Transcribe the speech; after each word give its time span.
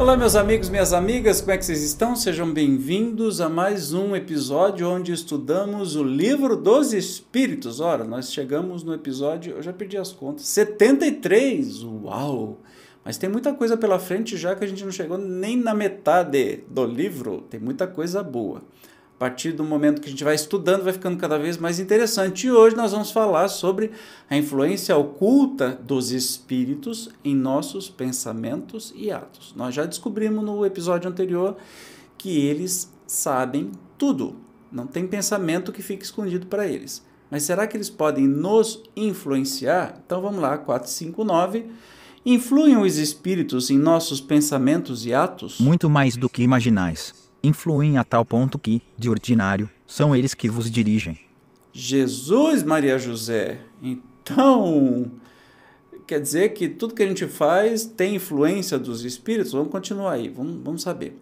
Olá, 0.00 0.16
meus 0.16 0.34
amigos, 0.34 0.70
minhas 0.70 0.94
amigas, 0.94 1.42
como 1.42 1.52
é 1.52 1.58
que 1.58 1.64
vocês 1.66 1.82
estão? 1.82 2.16
Sejam 2.16 2.50
bem-vindos 2.50 3.38
a 3.38 3.50
mais 3.50 3.92
um 3.92 4.16
episódio 4.16 4.88
onde 4.88 5.12
estudamos 5.12 5.94
o 5.94 6.02
livro 6.02 6.56
dos 6.56 6.94
Espíritos. 6.94 7.80
Ora, 7.80 8.02
nós 8.02 8.32
chegamos 8.32 8.82
no 8.82 8.94
episódio, 8.94 9.56
eu 9.56 9.62
já 9.62 9.74
perdi 9.74 9.98
as 9.98 10.10
contas, 10.10 10.46
73! 10.46 11.82
Uau! 11.82 12.60
Mas 13.04 13.18
tem 13.18 13.28
muita 13.28 13.52
coisa 13.52 13.76
pela 13.76 13.98
frente 13.98 14.38
já 14.38 14.56
que 14.56 14.64
a 14.64 14.66
gente 14.66 14.82
não 14.82 14.90
chegou 14.90 15.18
nem 15.18 15.54
na 15.54 15.74
metade 15.74 16.64
do 16.66 16.86
livro, 16.86 17.42
tem 17.50 17.60
muita 17.60 17.86
coisa 17.86 18.22
boa 18.22 18.62
a 19.20 19.28
partir 19.28 19.52
do 19.52 19.62
momento 19.62 20.00
que 20.00 20.06
a 20.06 20.10
gente 20.10 20.24
vai 20.24 20.34
estudando, 20.34 20.82
vai 20.82 20.94
ficando 20.94 21.18
cada 21.18 21.38
vez 21.38 21.58
mais 21.58 21.78
interessante. 21.78 22.46
E 22.46 22.50
hoje 22.50 22.74
nós 22.74 22.92
vamos 22.92 23.10
falar 23.10 23.48
sobre 23.48 23.90
a 24.30 24.34
influência 24.34 24.96
oculta 24.96 25.78
dos 25.84 26.10
espíritos 26.10 27.10
em 27.22 27.36
nossos 27.36 27.90
pensamentos 27.90 28.94
e 28.96 29.10
atos. 29.10 29.52
Nós 29.54 29.74
já 29.74 29.84
descobrimos 29.84 30.42
no 30.42 30.64
episódio 30.64 31.10
anterior 31.10 31.58
que 32.16 32.46
eles 32.46 32.90
sabem 33.06 33.72
tudo. 33.98 34.36
Não 34.72 34.86
tem 34.86 35.06
pensamento 35.06 35.70
que 35.70 35.82
fique 35.82 36.02
escondido 36.02 36.46
para 36.46 36.66
eles. 36.66 37.04
Mas 37.30 37.42
será 37.42 37.66
que 37.66 37.76
eles 37.76 37.90
podem 37.90 38.26
nos 38.26 38.82
influenciar? 38.96 40.00
Então 40.02 40.22
vamos 40.22 40.40
lá, 40.40 40.56
459. 40.56 41.66
Influem 42.24 42.78
os 42.78 42.96
espíritos 42.96 43.68
em 43.68 43.76
nossos 43.76 44.18
pensamentos 44.18 45.04
e 45.04 45.12
atos? 45.12 45.60
Muito 45.60 45.90
mais 45.90 46.16
do 46.16 46.26
que 46.26 46.42
imaginais 46.42 47.19
influem 47.42 47.98
a 47.98 48.04
tal 48.04 48.24
ponto 48.24 48.58
que, 48.58 48.82
de 48.96 49.08
ordinário, 49.08 49.68
são 49.86 50.14
eles 50.14 50.34
que 50.34 50.48
vos 50.48 50.70
dirigem. 50.70 51.18
Jesus, 51.72 52.62
Maria 52.62 52.98
José. 52.98 53.60
Então, 53.82 55.10
quer 56.06 56.20
dizer 56.20 56.50
que 56.50 56.68
tudo 56.68 56.94
que 56.94 57.02
a 57.02 57.06
gente 57.06 57.26
faz 57.26 57.84
tem 57.84 58.16
influência 58.16 58.78
dos 58.78 59.04
espíritos? 59.04 59.52
Vamos 59.52 59.70
continuar 59.70 60.12
aí, 60.12 60.28
vamos, 60.28 60.62
vamos 60.62 60.82
saber. 60.82 61.16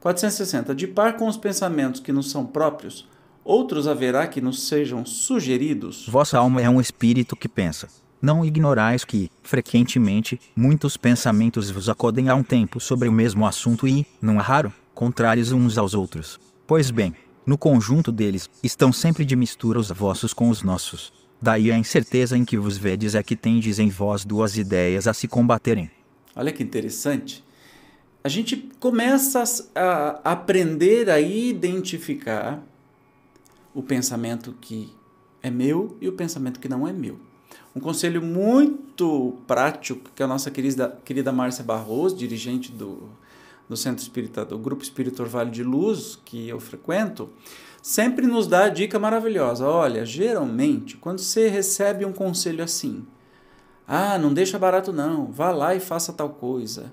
460. 0.00 0.74
De 0.74 0.86
par 0.86 1.16
com 1.16 1.26
os 1.26 1.36
pensamentos 1.36 2.00
que 2.00 2.12
nos 2.12 2.30
são 2.30 2.44
próprios, 2.44 3.08
outros 3.42 3.88
haverá 3.88 4.26
que 4.26 4.40
nos 4.40 4.68
sejam 4.68 5.04
sugeridos? 5.06 6.06
Vossa 6.08 6.38
alma 6.38 6.60
é 6.60 6.68
um 6.68 6.80
espírito 6.80 7.34
que 7.34 7.48
pensa. 7.48 7.88
Não 8.20 8.44
ignorais 8.44 9.04
que, 9.04 9.30
frequentemente, 9.42 10.40
muitos 10.56 10.96
pensamentos 10.96 11.70
vos 11.70 11.88
acodem 11.88 12.28
a 12.28 12.34
um 12.34 12.42
tempo 12.42 12.80
sobre 12.80 13.08
o 13.08 13.12
mesmo 13.12 13.46
assunto 13.46 13.86
e, 13.88 14.06
não 14.20 14.38
é 14.38 14.42
raro, 14.42 14.72
contrários 14.94 15.52
uns 15.52 15.76
aos 15.76 15.94
outros. 15.94 16.38
Pois 16.66 16.90
bem, 16.90 17.14
no 17.44 17.58
conjunto 17.58 18.10
deles, 18.10 18.48
estão 18.62 18.92
sempre 18.92 19.24
de 19.24 19.36
mistura 19.36 19.78
os 19.78 19.90
vossos 19.90 20.32
com 20.32 20.48
os 20.48 20.62
nossos. 20.62 21.12
Daí 21.42 21.70
a 21.70 21.76
incerteza 21.76 22.38
em 22.38 22.44
que 22.44 22.56
vos 22.56 22.78
vedes 22.78 23.14
é 23.14 23.22
que 23.22 23.36
tendes 23.36 23.78
em 23.78 23.90
vós 23.90 24.24
duas 24.24 24.56
ideias 24.56 25.06
a 25.06 25.12
se 25.12 25.28
combaterem. 25.28 25.90
Olha 26.34 26.52
que 26.52 26.62
interessante. 26.62 27.44
A 28.22 28.28
gente 28.30 28.56
começa 28.80 29.44
a 29.74 30.32
aprender 30.32 31.10
a 31.10 31.20
identificar 31.20 32.62
o 33.74 33.82
pensamento 33.82 34.54
que 34.58 34.90
é 35.42 35.50
meu 35.50 35.98
e 36.00 36.08
o 36.08 36.12
pensamento 36.12 36.58
que 36.58 36.68
não 36.68 36.88
é 36.88 36.92
meu. 36.92 37.20
Um 37.76 37.80
conselho 37.80 38.22
muito 38.22 39.36
prático 39.46 40.10
que 40.14 40.22
a 40.22 40.26
nossa 40.26 40.50
querida, 40.50 40.98
querida 41.04 41.30
Márcia 41.30 41.62
Barroso, 41.62 42.16
dirigente 42.16 42.72
do 42.72 43.10
do 43.68 43.76
Centro 43.76 44.02
Espírita, 44.02 44.44
do 44.44 44.58
Grupo 44.58 44.82
Espírito 44.82 45.24
Vale 45.24 45.50
de 45.50 45.62
Luz, 45.62 46.18
que 46.24 46.48
eu 46.48 46.60
frequento, 46.60 47.30
sempre 47.82 48.26
nos 48.26 48.46
dá 48.46 48.64
a 48.64 48.68
dica 48.68 48.98
maravilhosa. 48.98 49.66
Olha, 49.66 50.04
geralmente, 50.04 50.96
quando 50.96 51.18
você 51.18 51.48
recebe 51.48 52.04
um 52.04 52.12
conselho 52.12 52.62
assim, 52.62 53.06
ah, 53.86 54.18
não 54.18 54.32
deixa 54.32 54.58
barato 54.58 54.92
não, 54.92 55.26
vá 55.26 55.50
lá 55.50 55.74
e 55.74 55.80
faça 55.80 56.12
tal 56.12 56.30
coisa. 56.30 56.92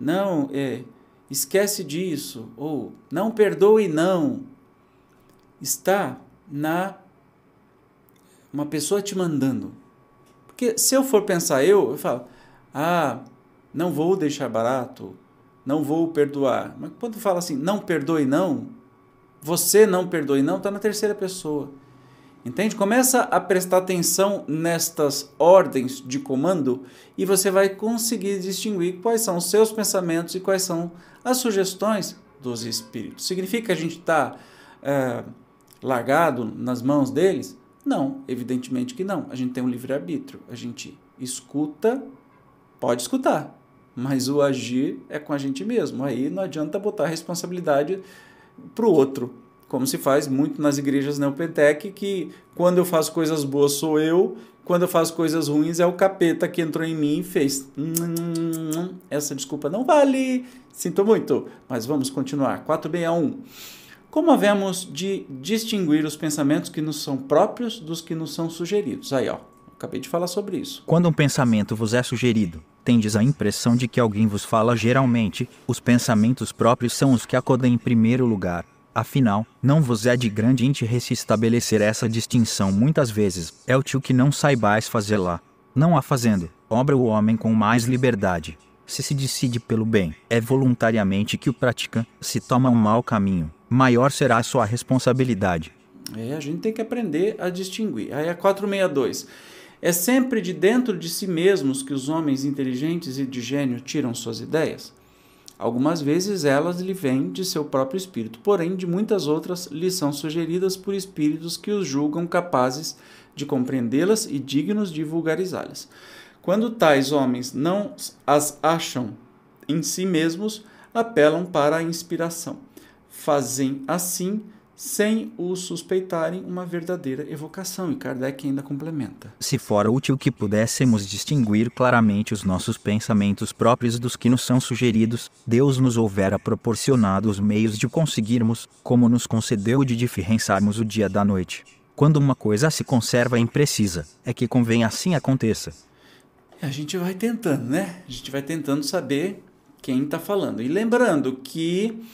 Não, 0.00 0.48
é, 0.52 0.82
esquece 1.30 1.84
disso, 1.84 2.48
ou 2.56 2.92
não 3.10 3.30
perdoe 3.30 3.88
não. 3.88 4.42
Está 5.60 6.18
na 6.50 6.96
uma 8.52 8.66
pessoa 8.66 9.02
te 9.02 9.18
mandando. 9.18 9.72
Porque 10.46 10.78
se 10.78 10.94
eu 10.94 11.02
for 11.02 11.22
pensar 11.22 11.64
eu, 11.64 11.90
eu 11.90 11.98
falo, 11.98 12.26
ah, 12.72 13.18
não 13.72 13.90
vou 13.90 14.16
deixar 14.16 14.48
barato, 14.48 15.16
não 15.64 15.82
vou 15.82 16.08
perdoar. 16.08 16.76
Mas 16.78 16.90
quando 16.98 17.18
fala 17.18 17.38
assim, 17.38 17.56
não 17.56 17.78
perdoe 17.78 18.24
não, 18.24 18.68
você 19.40 19.86
não 19.86 20.06
perdoe 20.06 20.42
não, 20.42 20.56
está 20.56 20.70
na 20.70 20.78
terceira 20.78 21.14
pessoa. 21.14 21.70
Entende? 22.44 22.76
Começa 22.76 23.20
a 23.22 23.40
prestar 23.40 23.78
atenção 23.78 24.44
nestas 24.46 25.32
ordens 25.38 26.02
de 26.06 26.18
comando 26.18 26.82
e 27.16 27.24
você 27.24 27.50
vai 27.50 27.70
conseguir 27.70 28.38
distinguir 28.38 29.00
quais 29.00 29.22
são 29.22 29.38
os 29.38 29.48
seus 29.48 29.72
pensamentos 29.72 30.34
e 30.34 30.40
quais 30.40 30.62
são 30.62 30.92
as 31.24 31.38
sugestões 31.38 32.18
dos 32.42 32.64
espíritos. 32.64 33.26
Significa 33.26 33.66
que 33.66 33.72
a 33.72 33.76
gente 33.76 33.98
está 33.98 34.36
é, 34.82 35.24
largado 35.82 36.44
nas 36.44 36.82
mãos 36.82 37.10
deles? 37.10 37.58
Não, 37.82 38.22
evidentemente 38.28 38.94
que 38.94 39.04
não. 39.04 39.26
A 39.30 39.34
gente 39.34 39.54
tem 39.54 39.64
um 39.64 39.68
livre-arbítrio. 39.68 40.40
A 40.50 40.54
gente 40.54 40.98
escuta, 41.18 42.02
pode 42.78 43.00
escutar, 43.00 43.58
mas 43.94 44.28
o 44.28 44.40
agir 44.40 44.98
é 45.08 45.18
com 45.18 45.32
a 45.32 45.38
gente 45.38 45.64
mesmo. 45.64 46.04
Aí 46.04 46.28
não 46.30 46.42
adianta 46.42 46.78
botar 46.78 47.04
a 47.04 47.08
responsabilidade 47.08 48.00
para 48.74 48.86
o 48.86 48.92
outro, 48.92 49.32
como 49.68 49.86
se 49.86 49.98
faz 49.98 50.28
muito 50.28 50.60
nas 50.60 50.78
igrejas 50.78 51.18
neopentec, 51.18 51.90
que 51.92 52.30
quando 52.54 52.78
eu 52.78 52.84
faço 52.84 53.12
coisas 53.12 53.44
boas 53.44 53.72
sou 53.72 53.98
eu, 53.98 54.36
quando 54.64 54.82
eu 54.82 54.88
faço 54.88 55.12
coisas 55.14 55.48
ruins 55.48 55.78
é 55.78 55.86
o 55.86 55.92
capeta 55.92 56.48
que 56.48 56.62
entrou 56.62 56.86
em 56.86 56.94
mim 56.94 57.18
e 57.18 57.22
fez. 57.22 57.68
Essa 59.10 59.34
desculpa 59.34 59.68
não 59.68 59.84
vale. 59.84 60.46
Sinto 60.72 61.04
muito, 61.04 61.46
mas 61.68 61.86
vamos 61.86 62.10
continuar. 62.10 62.64
461. 62.64 63.42
Como 64.10 64.30
havemos 64.30 64.88
de 64.90 65.26
distinguir 65.28 66.04
os 66.04 66.16
pensamentos 66.16 66.70
que 66.70 66.80
nos 66.80 67.02
são 67.02 67.16
próprios 67.16 67.80
dos 67.80 68.00
que 68.00 68.14
nos 68.14 68.32
são 68.32 68.48
sugeridos? 68.48 69.12
Aí, 69.12 69.28
ó, 69.28 69.38
acabei 69.72 70.00
de 70.00 70.08
falar 70.08 70.28
sobre 70.28 70.56
isso. 70.56 70.82
Quando 70.86 71.08
um 71.08 71.12
pensamento 71.12 71.74
vos 71.74 71.94
é 71.94 72.02
sugerido, 72.02 72.62
tendes 72.84 73.16
a 73.16 73.22
impressão 73.22 73.74
de 73.74 73.88
que 73.88 73.98
alguém 73.98 74.26
vos 74.26 74.44
fala 74.44 74.76
geralmente, 74.76 75.48
os 75.66 75.80
pensamentos 75.80 76.52
próprios 76.52 76.92
são 76.92 77.12
os 77.12 77.24
que 77.24 77.34
acodem 77.34 77.72
em 77.72 77.78
primeiro 77.78 78.26
lugar. 78.26 78.64
Afinal, 78.94 79.46
não 79.62 79.80
vos 79.82 80.06
é 80.06 80.16
de 80.16 80.28
grande 80.28 80.66
interesse 80.66 81.12
estabelecer 81.12 81.80
essa 81.80 82.08
distinção 82.08 82.70
muitas 82.70 83.10
vezes, 83.10 83.52
é 83.66 83.76
útil 83.76 84.00
que 84.00 84.12
não 84.12 84.30
saibais 84.30 84.86
fazê-la. 84.86 85.40
Não 85.74 85.96
a 85.96 86.02
fazendo, 86.02 86.48
obra 86.70 86.96
o 86.96 87.04
homem 87.04 87.36
com 87.36 87.52
mais 87.52 87.84
liberdade. 87.84 88.56
Se 88.86 89.02
se 89.02 89.14
decide 89.14 89.58
pelo 89.58 89.84
bem, 89.84 90.14
é 90.28 90.40
voluntariamente 90.40 91.38
que 91.38 91.50
o 91.50 91.54
pratica, 91.54 92.06
se 92.20 92.38
toma 92.38 92.70
um 92.70 92.74
mau 92.74 93.02
caminho, 93.02 93.50
maior 93.68 94.12
será 94.12 94.36
a 94.36 94.42
sua 94.42 94.64
responsabilidade. 94.64 95.72
É, 96.16 96.34
a 96.34 96.40
gente 96.40 96.58
tem 96.58 96.72
que 96.72 96.82
aprender 96.82 97.34
a 97.38 97.48
distinguir. 97.48 98.14
Aí 98.14 98.28
é 98.28 98.34
462. 98.34 99.26
É 99.84 99.92
sempre 99.92 100.40
de 100.40 100.54
dentro 100.54 100.96
de 100.96 101.10
si 101.10 101.26
mesmos 101.26 101.82
que 101.82 101.92
os 101.92 102.08
homens 102.08 102.42
inteligentes 102.42 103.18
e 103.18 103.26
de 103.26 103.42
gênio 103.42 103.82
tiram 103.82 104.14
suas 104.14 104.40
ideias. 104.40 104.94
Algumas 105.58 106.00
vezes 106.00 106.46
elas 106.46 106.80
lhe 106.80 106.94
vêm 106.94 107.30
de 107.30 107.44
seu 107.44 107.66
próprio 107.66 107.98
espírito, 107.98 108.38
porém 108.38 108.76
de 108.76 108.86
muitas 108.86 109.26
outras 109.26 109.66
lhe 109.66 109.90
são 109.90 110.10
sugeridas 110.10 110.74
por 110.74 110.94
espíritos 110.94 111.58
que 111.58 111.70
os 111.70 111.86
julgam 111.86 112.26
capazes 112.26 112.96
de 113.36 113.44
compreendê-las 113.44 114.24
e 114.24 114.38
dignos 114.38 114.90
de 114.90 115.04
vulgarizá-las. 115.04 115.86
Quando 116.40 116.70
tais 116.70 117.12
homens 117.12 117.52
não 117.52 117.94
as 118.26 118.58
acham 118.62 119.10
em 119.68 119.82
si 119.82 120.06
mesmos, 120.06 120.64
apelam 120.94 121.44
para 121.44 121.76
a 121.76 121.82
inspiração. 121.82 122.56
Fazem 123.10 123.82
assim 123.86 124.44
sem 124.76 125.32
o 125.38 125.54
suspeitarem 125.54 126.44
uma 126.44 126.66
verdadeira 126.66 127.24
evocação, 127.30 127.92
e 127.92 127.96
Kardec 127.96 128.46
ainda 128.46 128.62
complementa. 128.62 129.32
Se 129.38 129.58
fora 129.58 129.90
útil 129.90 130.18
que 130.18 130.30
pudéssemos 130.30 131.06
distinguir 131.06 131.70
claramente 131.70 132.34
os 132.34 132.42
nossos 132.42 132.76
pensamentos 132.76 133.52
próprios 133.52 133.98
dos 133.98 134.16
que 134.16 134.28
nos 134.28 134.42
são 134.42 134.60
sugeridos, 134.60 135.30
Deus 135.46 135.78
nos 135.78 135.96
houvera 135.96 136.38
proporcionado 136.38 137.30
os 137.30 137.38
meios 137.38 137.78
de 137.78 137.88
conseguirmos, 137.88 138.68
como 138.82 139.08
nos 139.08 139.26
concedeu 139.26 139.84
de 139.84 139.96
diferenciarmos 139.96 140.78
o 140.78 140.84
dia 140.84 141.08
da 141.08 141.24
noite. 141.24 141.64
Quando 141.94 142.16
uma 142.16 142.34
coisa 142.34 142.70
se 142.70 142.82
conserva 142.82 143.38
imprecisa, 143.38 144.06
é 144.24 144.34
que 144.34 144.48
convém 144.48 144.82
assim 144.82 145.14
aconteça. 145.14 145.72
A 146.60 146.68
gente 146.68 146.96
vai 146.96 147.14
tentando, 147.14 147.64
né? 147.64 148.02
A 148.08 148.10
gente 148.10 148.30
vai 148.30 148.42
tentando 148.42 148.82
saber 148.82 149.44
quem 149.80 150.02
está 150.02 150.18
falando. 150.18 150.62
E 150.62 150.66
lembrando 150.66 151.34
que 151.34 152.04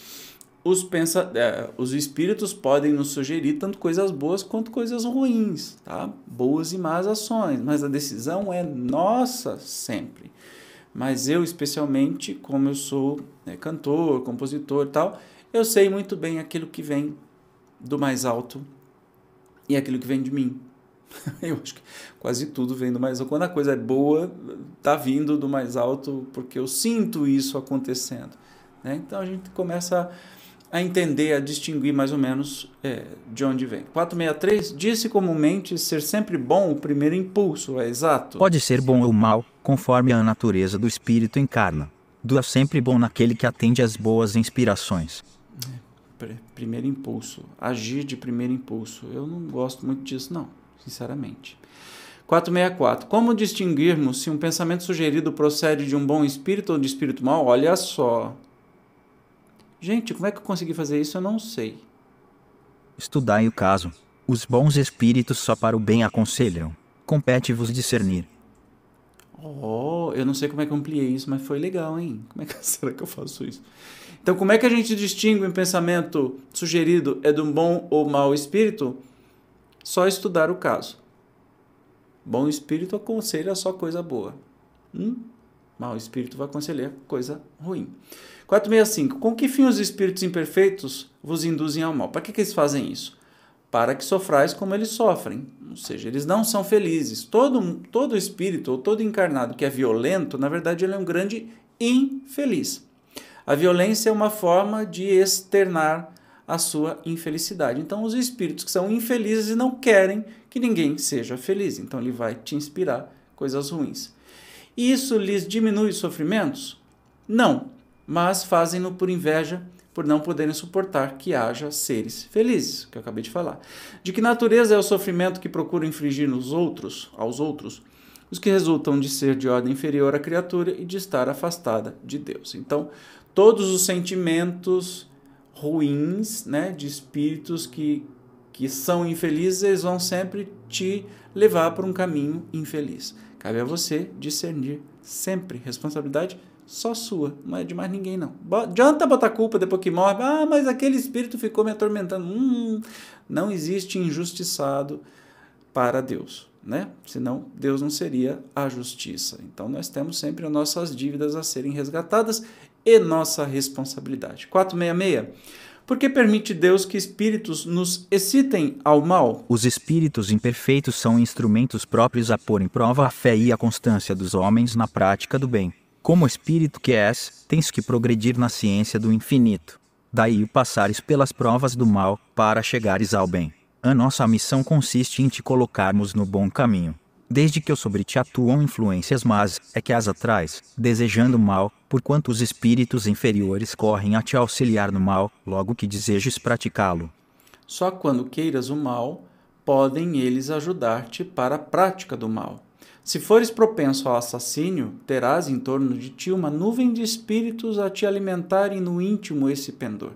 os, 0.62 0.85
pensa, 0.85 1.31
é, 1.35 1.71
os 1.77 1.93
espíritos 1.93 2.53
podem 2.53 2.93
nos 2.93 3.09
sugerir 3.09 3.55
tanto 3.55 3.79
coisas 3.79 4.11
boas 4.11 4.43
quanto 4.43 4.71
coisas 4.71 5.05
ruins, 5.05 5.77
tá? 5.85 6.12
Boas 6.27 6.73
e 6.73 6.79
más 6.79 7.07
ações, 7.07 7.61
mas 7.61 7.83
a 7.83 7.89
decisão 7.89 8.53
é 8.53 8.62
nossa 8.62 9.59
sempre. 9.59 10.31
Mas 10.93 11.29
eu, 11.29 11.43
especialmente, 11.43 12.35
como 12.35 12.69
eu 12.69 12.75
sou 12.75 13.21
né, 13.47 13.57
cantor, 13.57 14.23
compositor 14.23 14.87
e 14.87 14.91
tal, 14.91 15.21
eu 15.53 15.65
sei 15.65 15.89
muito 15.89 16.17
bem 16.17 16.39
aquilo 16.39 16.67
que 16.67 16.83
vem 16.83 17.17
do 17.79 17.99
mais 17.99 18.25
alto 18.25 18.61
e 19.69 19.77
aquilo 19.77 19.99
que 19.99 20.07
vem 20.07 20.23
de 20.23 20.31
mim. 20.31 20.61
Eu 21.43 21.59
acho 21.61 21.75
que 21.75 21.83
quase 22.21 22.47
tudo 22.47 22.75
vem 22.75 22.93
do 22.93 23.01
mais 23.01 23.21
alto. 23.21 23.29
Quando 23.29 23.43
a 23.43 23.49
coisa 23.49 23.73
é 23.73 23.77
boa, 23.77 24.31
tá 24.83 24.95
vindo 24.95 25.37
do 25.37 25.49
mais 25.49 25.77
alto, 25.77 26.27
porque 26.33 26.57
eu 26.57 26.69
sinto 26.69 27.27
isso 27.27 27.59
acontecendo. 27.59 28.31
Né? 28.83 28.97
Então 28.97 29.19
a 29.19 29.27
gente 29.27 29.51
começa 29.51 30.03
a 30.03 30.11
a 30.72 30.81
entender, 30.81 31.32
a 31.34 31.40
distinguir 31.40 31.93
mais 31.93 32.12
ou 32.12 32.19
menos 32.19 32.70
é, 32.82 33.05
de 33.32 33.44
onde 33.44 33.67
vem. 33.67 33.82
463 33.93 34.75
disse 34.76 35.08
comumente 35.08 35.76
ser 35.76 36.00
sempre 36.00 36.38
bom 36.38 36.70
o 36.70 36.76
primeiro 36.76 37.14
impulso, 37.14 37.81
é 37.81 37.88
exato? 37.88 38.38
Pode 38.38 38.61
ser 38.61 38.81
bom 38.81 39.02
ou 39.02 39.12
mal, 39.12 39.44
conforme 39.62 40.12
a 40.12 40.22
natureza 40.22 40.78
do 40.78 40.87
espírito 40.87 41.38
encarna. 41.38 41.90
Do 42.22 42.38
é 42.38 42.43
sempre 42.43 42.81
bom 42.81 42.99
naquele 42.99 43.34
que 43.34 43.46
atende 43.46 43.82
às 43.82 43.96
boas 43.96 44.37
inspirações. 44.37 45.22
Primeiro 46.55 46.87
impulso, 46.87 47.44
agir 47.58 48.05
de 48.05 48.14
primeiro 48.14 48.52
impulso. 48.52 49.06
Eu 49.12 49.26
não 49.26 49.40
gosto 49.49 49.87
muito 49.87 50.02
disso, 50.02 50.32
não, 50.34 50.49
sinceramente. 50.84 51.58
464. 52.26 53.06
Como 53.08 53.34
distinguirmos 53.34 54.23
se 54.23 54.28
um 54.28 54.37
pensamento 54.37 54.84
sugerido 54.84 55.32
procede 55.32 55.87
de 55.87 55.96
um 55.96 56.06
bom 56.06 56.23
espírito 56.23 56.75
ou 56.75 56.78
de 56.78 56.87
espírito 56.87 57.25
mau? 57.25 57.46
Olha 57.46 57.75
só, 57.75 58.37
Gente, 59.81 60.12
como 60.12 60.27
é 60.27 60.31
que 60.31 60.38
eu 60.38 60.43
consegui 60.43 60.75
fazer 60.75 61.00
isso? 61.00 61.17
Eu 61.17 61.23
não 61.23 61.38
sei. 61.38 61.82
Estudai 62.99 63.49
o 63.49 63.53
caso. 63.53 63.91
Os 64.27 64.44
bons 64.44 64.77
espíritos 64.77 65.38
só 65.38 65.56
para 65.56 65.77
o 65.77 65.81
bem 65.81 66.05
aconselham. 66.05 66.77
Compete-vos 67.06 67.73
discernir. 67.73 68.27
Oh, 69.43 70.12
eu 70.15 70.27
não 70.27 70.35
sei 70.35 70.49
como 70.49 70.61
é 70.61 70.67
que 70.67 70.73
eu 70.73 70.77
ampliei 70.77 71.09
isso, 71.09 71.31
mas 71.31 71.41
foi 71.41 71.59
legal, 71.59 71.99
hein? 71.99 72.23
Como 72.29 72.43
é 72.43 72.47
que 72.47 72.55
será 72.65 72.93
que 72.93 73.03
eu 73.03 73.06
faço 73.06 73.43
isso? 73.44 73.62
Então, 74.23 74.37
como 74.37 74.53
é 74.53 74.59
que 74.59 74.67
a 74.67 74.69
gente 74.69 74.94
distingue 74.94 75.47
um 75.47 75.50
pensamento 75.50 76.38
sugerido 76.53 77.19
é 77.23 77.33
de 77.33 77.41
um 77.41 77.50
bom 77.50 77.88
ou 77.91 78.09
mau 78.09 78.35
espírito? 78.35 78.99
Só 79.83 80.06
estudar 80.06 80.50
o 80.50 80.56
caso. 80.56 80.99
Bom 82.23 82.47
espírito 82.47 82.94
aconselha 82.94 83.55
só 83.55 83.73
coisa 83.73 84.03
boa. 84.03 84.35
Hum? 84.94 85.17
Mau 85.79 85.97
espírito 85.97 86.37
vai 86.37 86.47
aconselhar 86.47 86.93
coisa 87.09 87.41
ruim. 87.59 87.88
465. 88.50 89.20
Com 89.20 89.37
que 89.37 89.47
fim 89.49 89.64
os 89.64 89.79
espíritos 89.79 90.25
imperfeitos 90.25 91.08
vos 91.23 91.44
induzem 91.44 91.85
ao 91.85 91.94
mal? 91.94 92.08
Para 92.08 92.20
que, 92.20 92.32
que 92.32 92.41
eles 92.41 92.52
fazem 92.52 92.91
isso? 92.91 93.17
Para 93.70 93.94
que 93.94 94.05
sofrais 94.05 94.52
como 94.52 94.75
eles 94.75 94.88
sofrem. 94.88 95.47
Ou 95.70 95.76
seja, 95.76 96.08
eles 96.08 96.26
não 96.26 96.43
são 96.43 96.64
felizes. 96.64 97.23
Todo, 97.23 97.81
todo 97.93 98.17
espírito 98.17 98.73
ou 98.73 98.79
todo 98.79 99.05
encarnado 99.05 99.55
que 99.55 99.64
é 99.64 99.70
violento, 99.70 100.37
na 100.37 100.49
verdade, 100.49 100.85
ele 100.85 100.94
é 100.94 100.99
um 100.99 101.05
grande 101.05 101.47
infeliz. 101.79 102.85
A 103.47 103.55
violência 103.55 104.11
é 104.11 104.12
uma 104.12 104.31
forma 104.31 104.85
de 104.85 105.05
externar 105.05 106.12
a 106.47 106.58
sua 106.58 107.00
infelicidade. 107.06 107.81
Então, 107.81 108.02
os 108.02 108.14
espíritos 108.14 108.64
que 108.64 108.70
são 108.73 108.91
infelizes 108.91 109.55
não 109.55 109.70
querem 109.70 110.25
que 110.50 110.58
ninguém 110.58 110.99
seja 110.99 111.37
feliz. 111.37 111.79
Então, 111.79 112.00
ele 112.00 112.11
vai 112.11 112.35
te 112.35 112.56
inspirar 112.56 113.14
coisas 113.37 113.70
ruins. 113.70 114.12
Isso 114.76 115.17
lhes 115.17 115.47
diminui 115.47 115.91
os 115.91 115.99
sofrimentos? 115.99 116.76
Não 117.29 117.79
mas 118.11 118.43
fazem-no 118.43 118.91
por 118.91 119.09
inveja, 119.09 119.62
por 119.95 120.05
não 120.05 120.19
poderem 120.19 120.53
suportar 120.53 121.17
que 121.17 121.33
haja 121.33 121.71
seres 121.71 122.25
felizes, 122.25 122.85
que 122.87 122.99
eu 122.99 123.03
acabei 123.03 123.23
de 123.23 123.31
falar. 123.31 123.61
De 124.03 124.12
que 124.12 124.21
natureza 124.21 124.75
é 124.75 124.77
o 124.77 124.83
sofrimento 124.83 125.39
que 125.39 125.49
procura 125.49 125.87
infligir 125.87 126.29
nos 126.29 126.51
outros, 126.51 127.12
aos 127.17 127.39
outros? 127.39 127.81
Os 128.29 128.41
que 128.41 128.51
resultam 128.51 128.99
de 128.99 129.09
ser 129.09 129.37
de 129.37 129.49
ordem 129.49 129.75
inferior 129.75 130.12
à 130.12 130.19
criatura 130.19 130.73
e 130.73 130.85
de 130.85 130.97
estar 130.97 131.29
afastada 131.29 131.97
de 132.03 132.19
Deus. 132.19 132.57
Então, 132.57 132.91
todos 133.33 133.71
os 133.71 133.85
sentimentos 133.85 135.09
ruins, 135.53 136.45
né, 136.47 136.73
de 136.73 136.89
espíritos 136.89 137.65
que 137.65 138.05
que 138.53 138.69
são 138.69 139.07
infelizes, 139.07 139.62
eles 139.62 139.83
vão 139.85 140.01
sempre 140.01 140.53
te 140.69 141.07
levar 141.33 141.71
para 141.71 141.87
um 141.87 141.93
caminho 141.93 142.43
infeliz. 142.53 143.15
Cabe 143.39 143.61
a 143.61 143.65
você 143.65 144.11
discernir 144.19 144.83
sempre. 145.01 145.62
Responsabilidade 145.65 146.39
só 146.70 146.94
sua, 146.94 147.34
não 147.44 147.58
é 147.58 147.64
de 147.64 147.75
mais 147.75 147.90
ninguém 147.90 148.17
não. 148.17 148.32
Adianta 148.52 149.05
botar 149.05 149.31
culpa 149.31 149.58
depois 149.58 149.82
que 149.82 149.90
morre. 149.90 150.22
Ah, 150.22 150.46
mas 150.49 150.69
aquele 150.69 150.96
espírito 150.96 151.37
ficou 151.37 151.64
me 151.64 151.72
atormentando. 151.72 152.25
Hum, 152.25 152.81
não 153.28 153.50
existe 153.50 153.99
injustiçado 153.99 155.00
para 155.75 156.00
Deus, 156.00 156.49
né? 156.62 156.87
Senão 157.05 157.46
Deus 157.56 157.82
não 157.82 157.90
seria 157.90 158.38
a 158.55 158.69
justiça. 158.69 159.40
Então 159.43 159.69
nós 159.69 159.88
temos 159.88 160.17
sempre 160.17 160.46
as 160.46 160.52
nossas 160.52 160.94
dívidas 160.94 161.34
a 161.34 161.43
serem 161.43 161.72
resgatadas 161.72 162.44
e 162.87 163.00
nossa 163.00 163.44
responsabilidade. 163.44 164.46
466. 164.46 165.26
Por 165.84 165.99
que 165.99 166.08
permite 166.08 166.55
Deus 166.55 166.84
que 166.84 166.96
espíritos 166.96 167.66
nos 167.66 168.06
excitem 168.12 168.78
ao 168.84 169.05
mal? 169.05 169.44
Os 169.49 169.64
espíritos 169.64 170.31
imperfeitos 170.31 170.94
são 170.94 171.19
instrumentos 171.19 171.84
próprios 171.84 172.31
a 172.31 172.38
pôr 172.38 172.62
em 172.62 172.69
prova 172.69 173.08
a 173.08 173.11
fé 173.11 173.37
e 173.37 173.50
a 173.50 173.56
constância 173.56 174.14
dos 174.14 174.34
homens 174.34 174.76
na 174.76 174.87
prática 174.87 175.37
do 175.37 175.49
bem. 175.49 175.75
Como 176.02 176.26
espírito 176.26 176.81
que 176.81 176.93
és, 176.93 177.44
tens 177.47 177.70
que 177.70 177.82
progredir 177.82 178.38
na 178.38 178.49
ciência 178.49 178.99
do 178.99 179.12
infinito. 179.12 179.79
Daí 180.11 180.47
passares 180.47 180.99
pelas 180.99 181.31
provas 181.31 181.76
do 181.76 181.87
mal, 181.87 182.19
para 182.35 182.62
chegares 182.62 183.12
ao 183.12 183.26
bem. 183.26 183.52
A 183.82 183.94
nossa 183.94 184.26
missão 184.26 184.64
consiste 184.64 185.23
em 185.23 185.29
te 185.29 185.43
colocarmos 185.43 186.14
no 186.14 186.25
bom 186.25 186.50
caminho. 186.50 186.94
Desde 187.29 187.61
que 187.61 187.70
eu 187.70 187.76
sobre 187.76 188.02
ti 188.02 188.19
atuam 188.19 188.62
influências 188.62 189.23
más, 189.25 189.61
é 189.75 189.81
que 189.81 189.93
as 189.93 190.08
atrás, 190.08 190.62
desejando 190.76 191.38
mal, 191.38 191.70
porquanto 191.87 192.31
os 192.31 192.41
espíritos 192.41 193.06
inferiores 193.06 193.75
correm 193.75 194.17
a 194.17 194.23
te 194.23 194.37
auxiliar 194.37 194.91
no 194.91 194.99
mal, 194.99 195.31
logo 195.47 195.75
que 195.75 195.87
desejes 195.87 196.38
praticá-lo. 196.38 197.12
Só 197.67 197.91
quando 197.91 198.25
queiras 198.25 198.70
o 198.70 198.75
mal, 198.75 199.26
podem 199.67 200.19
eles 200.19 200.50
ajudar-te 200.50 201.25
para 201.25 201.56
a 201.56 201.58
prática 201.58 202.17
do 202.17 202.29
mal. 202.29 202.64
Se 203.02 203.19
fores 203.19 203.50
propenso 203.50 204.09
ao 204.09 204.16
assassínio, 204.16 204.94
terás 205.06 205.49
em 205.49 205.59
torno 205.59 205.97
de 205.97 206.11
ti 206.11 206.30
uma 206.30 206.50
nuvem 206.50 206.92
de 206.92 207.02
espíritos 207.02 207.78
a 207.78 207.90
te 207.90 208.06
alimentarem 208.06 208.80
no 208.80 209.00
íntimo 209.00 209.49
esse 209.49 209.73
pendor. 209.73 210.12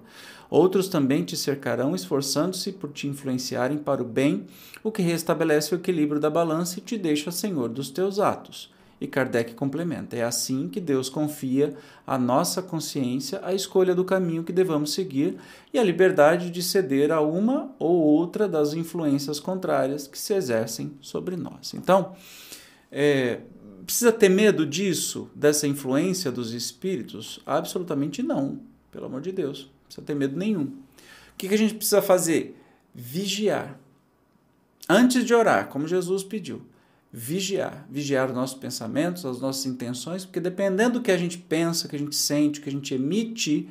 Outros 0.50 0.87
também 0.87 1.25
te 1.25 1.37
cercarão, 1.37 1.95
esforçando-se 1.95 2.71
por 2.73 2.93
te 2.93 3.09
influenciarem 3.09 3.78
para 3.78 4.02
o 4.02 4.07
bem, 4.07 4.47
o 4.83 4.93
que 4.93 5.02
restabelece 5.02 5.75
o 5.75 5.78
equilíbrio 5.78 6.21
da 6.21 6.31
balança 6.31 6.78
e 6.78 6.83
te 6.83 6.97
deixa 6.97 7.31
senhor 7.33 7.69
dos 7.69 7.90
teus 7.90 8.21
atos. 8.21 8.73
E 9.00 9.07
Kardec 9.07 9.54
complementa: 9.54 10.16
é 10.16 10.23
assim 10.23 10.69
que 10.69 10.81
Deus 10.81 11.09
confia 11.09 11.75
à 12.07 12.16
nossa 12.16 12.62
consciência 12.62 13.40
a 13.43 13.52
escolha 13.52 13.95
do 13.95 14.04
caminho 14.04 14.45
que 14.45 14.52
devamos 14.52 14.93
seguir 14.93 15.37
e 15.73 15.78
a 15.78 15.83
liberdade 15.83 16.50
de 16.50 16.62
ceder 16.62 17.11
a 17.11 17.21
uma 17.21 17.75
ou 17.78 17.97
outra 17.97 18.47
das 18.47 18.75
influências 18.75 19.40
contrárias 19.40 20.07
que 20.07 20.19
se 20.19 20.33
exercem 20.35 20.93
sobre 21.00 21.37
nós. 21.37 21.75
Então, 21.75 22.14
é, 22.97 23.41
precisa 23.85 24.13
ter 24.13 24.29
medo 24.29 24.65
disso, 24.65 25.29
dessa 25.35 25.67
influência 25.67 26.31
dos 26.31 26.53
espíritos? 26.53 27.41
Absolutamente 27.45 28.23
não, 28.23 28.61
pelo 28.93 29.07
amor 29.07 29.21
de 29.21 29.33
Deus. 29.33 29.63
Não 29.63 29.87
precisa 29.87 30.07
ter 30.07 30.15
medo 30.15 30.39
nenhum. 30.39 30.63
O 30.63 31.37
que, 31.37 31.49
que 31.49 31.55
a 31.55 31.59
gente 31.59 31.75
precisa 31.75 32.01
fazer? 32.01 32.57
Vigiar. 32.95 33.77
Antes 34.89 35.25
de 35.25 35.35
orar, 35.35 35.69
como 35.69 35.89
Jesus 35.89 36.23
pediu. 36.23 36.63
Vigiar. 37.13 37.85
Vigiar 37.91 38.29
os 38.29 38.35
nossos 38.35 38.57
pensamentos, 38.57 39.27
as 39.27 39.41
nossas 39.41 39.67
intenções, 39.67 40.25
porque 40.25 40.39
dependendo 40.39 41.01
do 41.01 41.03
que 41.03 41.11
a 41.11 41.19
gente 41.19 41.37
pensa, 41.37 41.89
que 41.89 41.97
a 41.97 41.99
gente 41.99 42.15
sente, 42.15 42.61
que 42.61 42.69
a 42.69 42.73
gente 42.73 42.95
emite, 42.95 43.69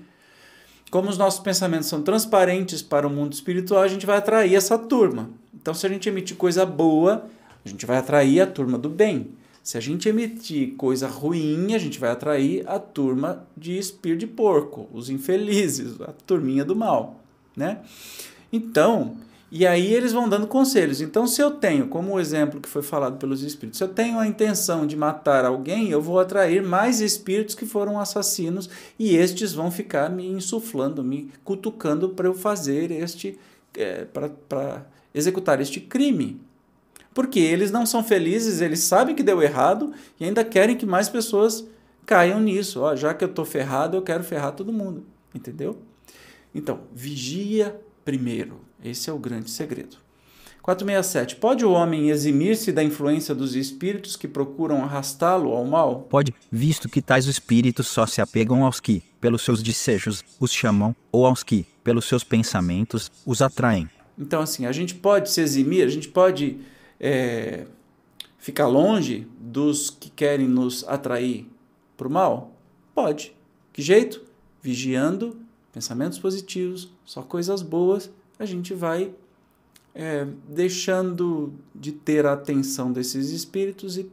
como 0.92 1.10
os 1.10 1.18
nossos 1.18 1.40
pensamentos 1.40 1.88
são 1.88 2.04
transparentes 2.04 2.82
para 2.82 3.08
o 3.08 3.10
mundo 3.10 3.32
espiritual, 3.32 3.84
a 3.84 3.88
gente 3.88 4.06
vai 4.06 4.18
atrair 4.18 4.54
essa 4.54 4.78
turma. 4.78 5.30
Então, 5.54 5.74
se 5.74 5.86
a 5.86 5.90
gente 5.90 6.10
emitir 6.10 6.36
coisa 6.36 6.66
boa, 6.66 7.30
a 7.66 7.70
gente 7.70 7.86
vai 7.86 7.98
atrair 7.98 8.42
a 8.42 8.48
turma 8.48 8.78
do 8.78 8.90
bem. 8.90 9.32
Se 9.64 9.78
a 9.78 9.82
gente 9.82 10.10
emitir 10.10 10.76
coisa 10.76 11.08
ruim, 11.08 11.74
a 11.74 11.78
gente 11.78 11.98
vai 11.98 12.12
atrair 12.12 12.68
a 12.68 12.78
turma 12.78 13.48
de 13.56 13.78
espírito 13.78 14.20
de 14.20 14.28
porco, 14.28 14.90
os 14.92 15.10
infelizes, 15.10 16.02
a 16.02 16.12
turminha 16.28 16.66
do 16.66 16.76
mal, 16.76 17.22
né? 17.56 17.80
Então, 18.52 19.16
e 19.56 19.68
aí 19.68 19.94
eles 19.94 20.12
vão 20.12 20.28
dando 20.28 20.48
conselhos. 20.48 21.00
Então, 21.00 21.28
se 21.28 21.40
eu 21.40 21.52
tenho, 21.52 21.88
como 21.88 22.12
o 22.12 22.20
exemplo 22.20 22.60
que 22.60 22.68
foi 22.68 22.82
falado 22.82 23.18
pelos 23.18 23.44
espíritos, 23.44 23.78
se 23.78 23.84
eu 23.84 23.88
tenho 23.88 24.18
a 24.18 24.26
intenção 24.26 24.88
de 24.88 24.98
matar 24.98 25.46
alguém, 25.46 25.92
eu 25.92 26.02
vou 26.02 26.20
atrair 26.20 26.64
mais 26.64 27.00
espíritos 27.00 27.54
que 27.54 27.66
foram 27.66 28.00
assassinos 28.00 28.68
e 28.98 29.16
estes 29.16 29.54
vão 29.54 29.70
ficar 29.70 30.10
me 30.10 30.28
insuflando, 30.28 31.04
me 31.04 31.32
cutucando 31.44 32.10
para 32.10 32.28
eu 32.28 32.34
fazer 32.34 32.90
este, 32.90 33.38
é, 33.78 34.06
para 34.06 34.86
executar 35.14 35.62
este 35.62 35.80
crime. 35.80 36.42
Porque 37.14 37.40
eles 37.40 37.72
não 37.72 37.86
são 37.86 38.04
felizes, 38.04 38.62
eles 38.62 38.80
sabem 38.80 39.16
que 39.16 39.24
deu 39.24 39.42
errado 39.42 39.94
e 40.20 40.26
ainda 40.26 40.44
querem 40.44 40.76
que 40.76 40.86
mais 40.86 41.10
pessoas 41.10 41.66
caiam 42.06 42.40
nisso. 42.40 42.82
Ó, 42.82 42.96
já 42.96 43.14
que 43.14 43.24
eu 43.24 43.30
estou 43.30 43.46
ferrado, 43.46 43.98
eu 43.98 44.02
quero 44.02 44.24
ferrar 44.24 44.54
todo 44.54 44.74
mundo. 44.74 45.06
Entendeu? 45.34 45.78
Então, 46.54 46.82
vigia 46.94 47.80
primeiro. 48.04 48.62
Esse 48.84 49.10
é 49.10 49.14
o 49.14 49.18
grande 49.18 49.50
segredo. 49.50 49.98
467. 50.64 51.36
Pode 51.36 51.66
o 51.66 51.72
homem 51.72 52.10
eximir-se 52.10 52.72
da 52.72 52.82
influência 52.82 53.36
dos 53.36 53.54
espíritos 53.54 54.16
que 54.16 54.30
procuram 54.30 54.82
arrastá-lo 54.82 55.52
ao 55.52 55.66
mal? 55.66 56.08
Pode, 56.10 56.34
visto 56.50 56.88
que 56.88 57.02
tais 57.02 57.26
espíritos 57.26 57.88
só 57.88 58.06
se 58.06 58.22
apegam 58.22 58.64
aos 58.64 58.80
que, 58.80 59.04
pelos 59.20 59.42
seus 59.42 59.62
desejos, 59.62 60.24
os 60.40 60.54
chamam, 60.54 60.96
ou 61.12 61.26
aos 61.26 61.44
que, 61.44 61.66
pelos 61.84 62.06
seus 62.06 62.24
pensamentos, 62.24 63.12
os 63.26 63.42
atraem. 63.42 63.90
Então, 64.18 64.42
assim, 64.42 64.66
a 64.66 64.72
gente 64.72 64.96
pode 64.96 65.30
se 65.30 65.42
eximir, 65.42 65.86
a 65.86 65.90
gente 65.90 66.08
pode 66.08 66.60
é, 67.06 67.66
ficar 68.38 68.66
longe 68.68 69.28
dos 69.38 69.90
que 69.90 70.10
querem 70.10 70.48
nos 70.48 70.88
atrair 70.88 71.46
para 71.98 72.08
o 72.08 72.12
mal? 72.12 72.54
Pode. 72.96 73.36
Que 73.74 73.82
jeito? 73.82 74.24
Vigiando, 74.62 75.36
pensamentos 75.74 76.18
positivos, 76.18 76.90
só 77.04 77.22
coisas 77.22 77.62
boas, 77.62 78.10
a 78.40 78.46
gente 78.46 78.74
vai 78.74 79.14
é, 79.94 80.26
deixando 80.48 81.54
de 81.76 81.92
ter 81.92 82.26
a 82.26 82.32
atenção 82.32 82.90
desses 82.94 83.32
espíritos 83.32 83.98
e 83.98 84.10